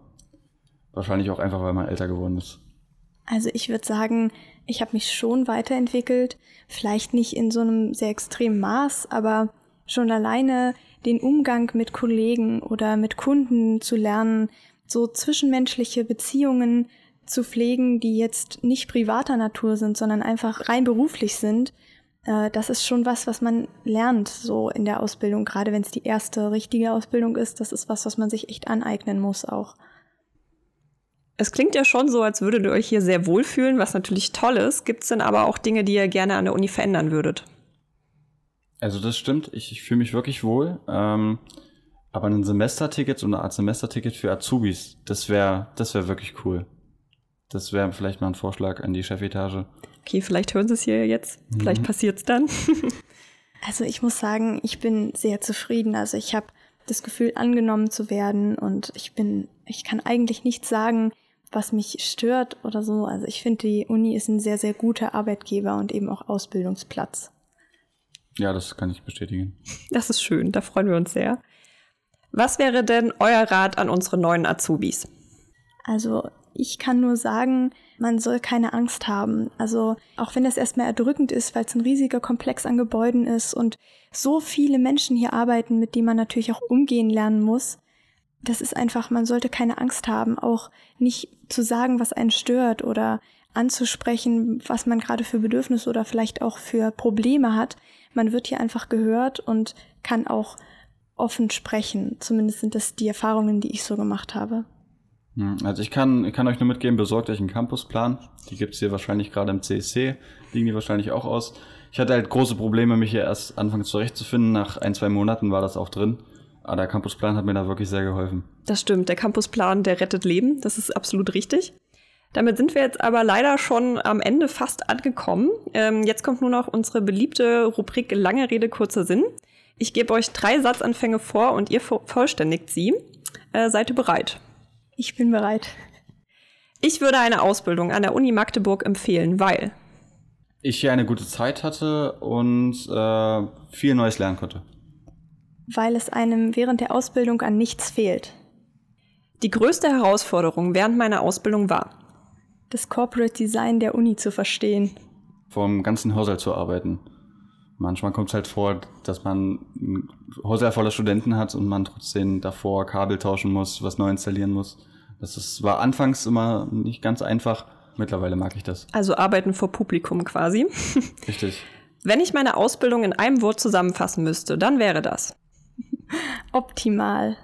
wahrscheinlich 0.94 1.30
auch 1.30 1.38
einfach, 1.38 1.60
weil 1.60 1.74
man 1.74 1.86
älter 1.86 2.08
geworden 2.08 2.38
ist. 2.38 2.60
Also 3.26 3.50
ich 3.52 3.68
würde 3.68 3.86
sagen, 3.86 4.32
ich 4.66 4.80
habe 4.80 4.92
mich 4.92 5.12
schon 5.12 5.48
weiterentwickelt, 5.48 6.38
vielleicht 6.68 7.14
nicht 7.14 7.36
in 7.36 7.50
so 7.50 7.60
einem 7.60 7.94
sehr 7.94 8.08
extremen 8.08 8.60
Maß, 8.60 9.10
aber 9.10 9.52
schon 9.86 10.10
alleine 10.10 10.74
den 11.04 11.20
Umgang 11.20 11.70
mit 11.74 11.92
Kollegen 11.92 12.62
oder 12.62 12.96
mit 12.96 13.16
Kunden 13.16 13.80
zu 13.80 13.96
lernen, 13.96 14.48
so 14.86 15.06
zwischenmenschliche 15.06 16.04
Beziehungen 16.04 16.88
zu 17.26 17.44
pflegen, 17.44 18.00
die 18.00 18.18
jetzt 18.18 18.62
nicht 18.62 18.88
privater 18.88 19.36
Natur 19.36 19.76
sind, 19.76 19.96
sondern 19.96 20.22
einfach 20.22 20.68
rein 20.68 20.84
beruflich 20.84 21.36
sind, 21.36 21.72
äh, 22.24 22.50
das 22.50 22.70
ist 22.70 22.86
schon 22.86 23.04
was, 23.04 23.26
was 23.26 23.40
man 23.40 23.68
lernt 23.84 24.28
so 24.28 24.70
in 24.70 24.84
der 24.84 25.02
Ausbildung, 25.02 25.44
gerade 25.44 25.72
wenn 25.72 25.82
es 25.82 25.90
die 25.90 26.04
erste 26.04 26.50
richtige 26.50 26.92
Ausbildung 26.92 27.36
ist. 27.36 27.60
Das 27.60 27.72
ist 27.72 27.88
was, 27.88 28.06
was 28.06 28.18
man 28.18 28.30
sich 28.30 28.48
echt 28.48 28.68
aneignen 28.68 29.20
muss 29.20 29.44
auch. 29.44 29.74
Es 31.36 31.50
klingt 31.50 31.74
ja 31.74 31.84
schon 31.84 32.08
so, 32.08 32.22
als 32.22 32.40
würdet 32.42 32.64
ihr 32.64 32.70
euch 32.70 32.88
hier 32.88 33.00
sehr 33.00 33.26
wohlfühlen, 33.26 33.78
was 33.78 33.94
natürlich 33.94 34.32
toll 34.32 34.56
ist. 34.56 34.84
Gibt 34.84 35.02
es 35.02 35.08
denn 35.08 35.20
aber 35.20 35.46
auch 35.46 35.58
Dinge, 35.58 35.82
die 35.82 35.94
ihr 35.94 36.08
gerne 36.08 36.36
an 36.36 36.44
der 36.44 36.54
Uni 36.54 36.68
verändern 36.68 37.10
würdet? 37.10 37.44
Also 38.80 38.98
das 38.98 39.16
stimmt, 39.16 39.50
ich, 39.52 39.72
ich 39.72 39.82
fühle 39.82 39.98
mich 39.98 40.12
wirklich 40.12 40.44
wohl. 40.44 40.80
Ähm, 40.88 41.38
aber 42.12 42.26
ein 42.28 42.44
Semesterticket, 42.44 43.18
so 43.18 43.26
eine 43.26 43.40
Art 43.40 43.52
Semesterticket 43.52 44.14
für 44.16 44.30
Azubis, 44.30 44.98
das 45.04 45.28
wäre 45.28 45.68
das 45.76 45.94
wär 45.94 46.08
wirklich 46.08 46.44
cool. 46.44 46.66
Das 47.48 47.72
wäre 47.72 47.92
vielleicht 47.92 48.20
mal 48.20 48.28
ein 48.28 48.34
Vorschlag 48.34 48.82
an 48.82 48.92
die 48.92 49.02
Chefetage. 49.02 49.66
Okay, 50.00 50.20
vielleicht 50.20 50.54
hören 50.54 50.68
Sie 50.68 50.74
es 50.74 50.82
hier 50.82 51.06
jetzt. 51.06 51.40
Vielleicht 51.56 51.82
mhm. 51.82 51.86
passiert 51.86 52.18
es 52.18 52.24
dann. 52.24 52.46
also 53.66 53.84
ich 53.84 54.02
muss 54.02 54.18
sagen, 54.18 54.60
ich 54.62 54.80
bin 54.80 55.12
sehr 55.14 55.40
zufrieden. 55.40 55.94
Also 55.94 56.16
ich 56.16 56.34
habe 56.34 56.46
das 56.86 57.02
Gefühl, 57.02 57.32
angenommen 57.36 57.90
zu 57.90 58.10
werden 58.10 58.56
und 58.56 58.92
ich 58.94 59.14
bin, 59.14 59.48
ich 59.66 59.84
kann 59.84 60.00
eigentlich 60.00 60.44
nichts 60.44 60.68
sagen, 60.68 61.12
was 61.52 61.72
mich 61.72 61.98
stört 62.00 62.56
oder 62.64 62.82
so. 62.82 63.04
Also 63.04 63.26
ich 63.26 63.42
finde, 63.42 63.58
die 63.58 63.86
Uni 63.86 64.16
ist 64.16 64.28
ein 64.28 64.40
sehr, 64.40 64.58
sehr 64.58 64.74
guter 64.74 65.14
Arbeitgeber 65.14 65.76
und 65.76 65.92
eben 65.92 66.08
auch 66.08 66.28
Ausbildungsplatz. 66.28 67.30
Ja, 68.38 68.52
das 68.52 68.76
kann 68.76 68.90
ich 68.90 69.02
bestätigen. 69.02 69.56
Das 69.90 70.10
ist 70.10 70.22
schön, 70.22 70.52
da 70.52 70.62
freuen 70.62 70.88
wir 70.88 70.96
uns 70.96 71.12
sehr. 71.12 71.40
Was 72.32 72.58
wäre 72.58 72.82
denn 72.82 73.12
euer 73.18 73.42
Rat 73.42 73.76
an 73.76 73.90
unsere 73.90 74.16
neuen 74.16 74.46
Azubis? 74.46 75.06
Also 75.84 76.28
ich 76.54 76.78
kann 76.78 77.00
nur 77.00 77.16
sagen, 77.16 77.70
man 77.98 78.18
soll 78.18 78.40
keine 78.40 78.72
Angst 78.72 79.06
haben. 79.06 79.50
Also 79.58 79.96
auch 80.16 80.34
wenn 80.34 80.44
das 80.44 80.56
erstmal 80.56 80.86
erdrückend 80.86 81.30
ist, 81.30 81.54
weil 81.54 81.64
es 81.64 81.74
ein 81.74 81.82
riesiger 81.82 82.20
Komplex 82.20 82.64
an 82.64 82.78
Gebäuden 82.78 83.26
ist 83.26 83.54
und 83.54 83.76
so 84.10 84.40
viele 84.40 84.78
Menschen 84.78 85.16
hier 85.16 85.32
arbeiten, 85.32 85.78
mit 85.78 85.94
denen 85.94 86.06
man 86.06 86.16
natürlich 86.16 86.52
auch 86.52 86.60
umgehen 86.68 87.10
lernen 87.10 87.42
muss, 87.42 87.78
das 88.42 88.60
ist 88.60 88.76
einfach, 88.76 89.10
man 89.10 89.26
sollte 89.26 89.48
keine 89.48 89.78
Angst 89.78 90.08
haben, 90.08 90.38
auch 90.38 90.70
nicht 90.98 91.28
zu 91.48 91.62
sagen, 91.62 92.00
was 92.00 92.12
einen 92.12 92.30
stört 92.30 92.82
oder 92.82 93.20
anzusprechen, 93.54 94.62
was 94.66 94.86
man 94.86 94.98
gerade 94.98 95.24
für 95.24 95.38
Bedürfnisse 95.38 95.88
oder 95.88 96.04
vielleicht 96.04 96.42
auch 96.42 96.58
für 96.58 96.90
Probleme 96.90 97.54
hat. 97.54 97.76
Man 98.14 98.32
wird 98.32 98.46
hier 98.46 98.60
einfach 98.60 98.88
gehört 98.88 99.40
und 99.40 99.74
kann 100.02 100.26
auch 100.26 100.56
offen 101.16 101.50
sprechen. 101.50 102.16
Zumindest 102.20 102.60
sind 102.60 102.74
das 102.74 102.94
die 102.94 103.08
Erfahrungen, 103.08 103.60
die 103.60 103.72
ich 103.72 103.84
so 103.84 103.96
gemacht 103.96 104.34
habe. 104.34 104.64
Hm, 105.36 105.58
also 105.64 105.82
ich 105.82 105.90
kann, 105.90 106.30
kann 106.32 106.48
euch 106.48 106.58
nur 106.58 106.66
mitgeben, 106.66 106.96
besorgt 106.96 107.30
euch 107.30 107.38
einen 107.38 107.48
Campusplan. 107.48 108.18
Die 108.50 108.56
gibt's 108.56 108.78
hier 108.78 108.90
wahrscheinlich 108.90 109.32
gerade 109.32 109.50
im 109.50 109.62
CSC, 109.62 110.16
liegen 110.52 110.66
die 110.66 110.74
wahrscheinlich 110.74 111.12
auch 111.12 111.24
aus. 111.24 111.54
Ich 111.92 112.00
hatte 112.00 112.14
halt 112.14 112.30
große 112.30 112.54
Probleme, 112.54 112.96
mich 112.96 113.10
hier 113.10 113.22
erst 113.22 113.58
anfangs 113.58 113.88
zurechtzufinden. 113.88 114.52
Nach 114.52 114.78
ein, 114.78 114.94
zwei 114.94 115.10
Monaten 115.10 115.50
war 115.50 115.60
das 115.60 115.76
auch 115.76 115.90
drin. 115.90 116.18
Aber 116.64 116.76
der 116.76 116.86
Campusplan 116.86 117.36
hat 117.36 117.44
mir 117.44 117.54
da 117.54 117.66
wirklich 117.66 117.88
sehr 117.88 118.04
geholfen. 118.04 118.44
Das 118.66 118.80
stimmt, 118.80 119.08
der 119.08 119.16
Campusplan, 119.16 119.82
der 119.82 120.00
rettet 120.00 120.24
Leben, 120.24 120.60
das 120.60 120.78
ist 120.78 120.94
absolut 120.96 121.34
richtig. 121.34 121.74
Damit 122.32 122.56
sind 122.56 122.74
wir 122.74 122.82
jetzt 122.82 123.00
aber 123.00 123.24
leider 123.24 123.58
schon 123.58 124.00
am 124.02 124.20
Ende 124.20 124.48
fast 124.48 124.88
angekommen. 124.88 125.50
Ähm, 125.74 126.02
jetzt 126.02 126.24
kommt 126.24 126.40
nur 126.40 126.50
noch 126.50 126.68
unsere 126.68 127.02
beliebte 127.02 127.66
Rubrik 127.66 128.10
Lange 128.12 128.50
Rede, 128.50 128.68
kurzer 128.68 129.04
Sinn. 129.04 129.24
Ich 129.76 129.92
gebe 129.92 130.14
euch 130.14 130.30
drei 130.30 130.60
Satzanfänge 130.60 131.18
vor 131.18 131.52
und 131.52 131.70
ihr 131.70 131.80
vollständigt 131.80 132.70
sie. 132.70 132.94
Äh, 133.52 133.68
seid 133.68 133.90
ihr 133.90 133.96
bereit? 133.96 134.40
Ich 134.96 135.16
bin 135.16 135.30
bereit. 135.30 135.68
Ich 136.80 137.00
würde 137.00 137.18
eine 137.18 137.42
Ausbildung 137.42 137.92
an 137.92 138.02
der 138.02 138.14
Uni 138.14 138.32
Magdeburg 138.32 138.86
empfehlen, 138.86 139.38
weil 139.38 139.72
ich 140.62 140.80
hier 140.80 140.92
eine 140.92 141.04
gute 141.04 141.26
Zeit 141.26 141.64
hatte 141.64 142.12
und 142.20 142.74
äh, 142.88 143.76
viel 143.76 143.94
Neues 143.94 144.18
lernen 144.18 144.36
konnte. 144.36 144.62
Weil 145.66 145.96
es 145.96 146.08
einem 146.08 146.56
während 146.56 146.80
der 146.80 146.92
Ausbildung 146.92 147.42
an 147.42 147.56
nichts 147.56 147.90
fehlt. 147.90 148.34
Die 149.42 149.50
größte 149.50 149.88
Herausforderung 149.88 150.74
während 150.74 150.96
meiner 150.96 151.20
Ausbildung 151.20 151.68
war, 151.68 151.90
das 152.70 152.88
Corporate 152.88 153.34
Design 153.34 153.80
der 153.80 153.94
Uni 153.94 154.16
zu 154.16 154.30
verstehen. 154.30 154.90
Vom 155.48 155.82
ganzen 155.82 156.14
Haushalt 156.14 156.40
zu 156.40 156.54
arbeiten. 156.54 157.00
Manchmal 157.76 158.12
kommt 158.12 158.28
es 158.28 158.34
halt 158.34 158.46
vor, 158.46 158.80
dass 159.02 159.24
man 159.24 159.58
ein 159.76 160.08
Haushalt 160.44 160.74
voller 160.74 160.92
Studenten 160.92 161.36
hat 161.36 161.54
und 161.54 161.66
man 161.66 161.84
trotzdem 161.84 162.40
davor 162.40 162.86
Kabel 162.86 163.18
tauschen 163.18 163.52
muss, 163.52 163.82
was 163.82 163.98
neu 163.98 164.10
installieren 164.10 164.52
muss. 164.52 164.78
Das 165.20 165.36
ist, 165.36 165.62
war 165.62 165.80
anfangs 165.80 166.24
immer 166.24 166.68
nicht 166.70 167.02
ganz 167.02 167.20
einfach. 167.22 167.66
Mittlerweile 167.96 168.36
mag 168.36 168.56
ich 168.56 168.62
das. 168.62 168.86
Also 168.92 169.16
arbeiten 169.16 169.52
vor 169.52 169.72
Publikum 169.72 170.24
quasi. 170.24 170.66
Richtig. 171.28 171.62
Wenn 172.04 172.20
ich 172.20 172.32
meine 172.32 172.56
Ausbildung 172.56 173.04
in 173.04 173.12
einem 173.12 173.42
Wort 173.42 173.60
zusammenfassen 173.60 174.24
müsste, 174.24 174.56
dann 174.56 174.78
wäre 174.78 175.02
das 175.02 175.36
optimal. 176.52 177.36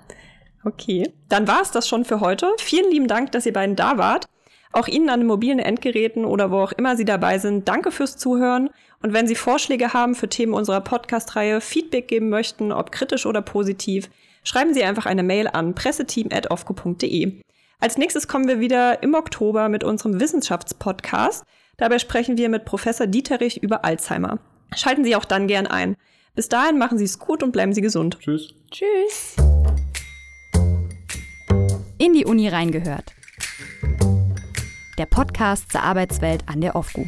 Okay, 0.65 1.13
dann 1.29 1.49
war 1.49 1.63
es 1.63 1.71
das 1.71 1.89
schon 1.89 2.05
für 2.05 2.21
heute. 2.21 2.53
Vielen 2.59 2.91
lieben 2.91 3.09
Dank, 3.09 3.33
dass 3.33 3.47
ihr 3.47 3.53
beiden 3.53 3.77
da 3.77 3.99
wart. 3.99 4.27
Auch 4.73 4.87
Ihnen 4.87 5.09
an 5.09 5.21
den 5.21 5.27
mobilen 5.27 5.59
Endgeräten 5.59 6.25
oder 6.25 6.51
wo 6.51 6.59
auch 6.59 6.73
immer 6.73 6.97
Sie 6.97 7.05
dabei 7.05 7.39
sind, 7.39 7.69
danke 7.69 7.91
fürs 7.91 8.17
Zuhören. 8.17 8.71
Und 9.01 9.13
wenn 9.13 9.27
Sie 9.27 9.35
Vorschläge 9.35 9.93
haben 9.93 10.15
für 10.15 10.29
Themen 10.29 10.53
unserer 10.53 10.81
Podcast-Reihe, 10.81 11.61
Feedback 11.61 12.09
geben 12.09 12.29
möchten, 12.29 12.73
ob 12.73 12.93
kritisch 12.93 13.25
oder 13.25 13.41
positiv, 13.41 14.11
schreiben 14.45 14.75
Sie 14.75 14.83
einfach 14.83 15.07
eine 15.07 15.23
Mail 15.23 15.49
an 15.49 15.75
presseteam.ofco.de. 15.75 17.41
Als 17.81 17.97
nächstes 17.97 18.29
kommen 18.29 18.49
wir 18.49 18.61
wieder 18.61 19.03
im 19.03 19.15
Oktober 19.15 19.69
mit 19.69 19.85
unserem 19.85 20.21
Wissenschaftspodcast. 20.21 21.45
Dabei 21.77 21.99
sprechen 21.99 22.37
wir 22.37 22.49
mit 22.49 22.65
Professor 22.65 23.07
Dieterich 23.07 23.63
über 23.63 23.85
Alzheimer. 23.85 24.41
Schalten 24.75 25.05
Sie 25.05 25.17
auch 25.17 25.25
dann 25.25 25.47
gern 25.47 25.67
ein. 25.67 25.97
Bis 26.39 26.49
dahin 26.49 26.79
machen 26.79 26.99
Sie 26.99 27.05
es 27.05 27.19
gut 27.19 27.43
und 27.43 27.51
bleiben 27.51 27.73
Sie 27.73 27.81
gesund. 27.81 28.17
Tschüss. 28.21 28.55
Tschüss. 28.71 29.35
In 31.99 32.13
die 32.13 32.25
Uni 32.27 32.47
reingehört. 32.47 33.13
Der 34.99 35.07
Podcast 35.07 35.73
zur 35.73 35.83
Arbeitswelt 35.83 36.45
an 36.47 36.61
der 36.61 36.77
OFGU. 36.77 37.07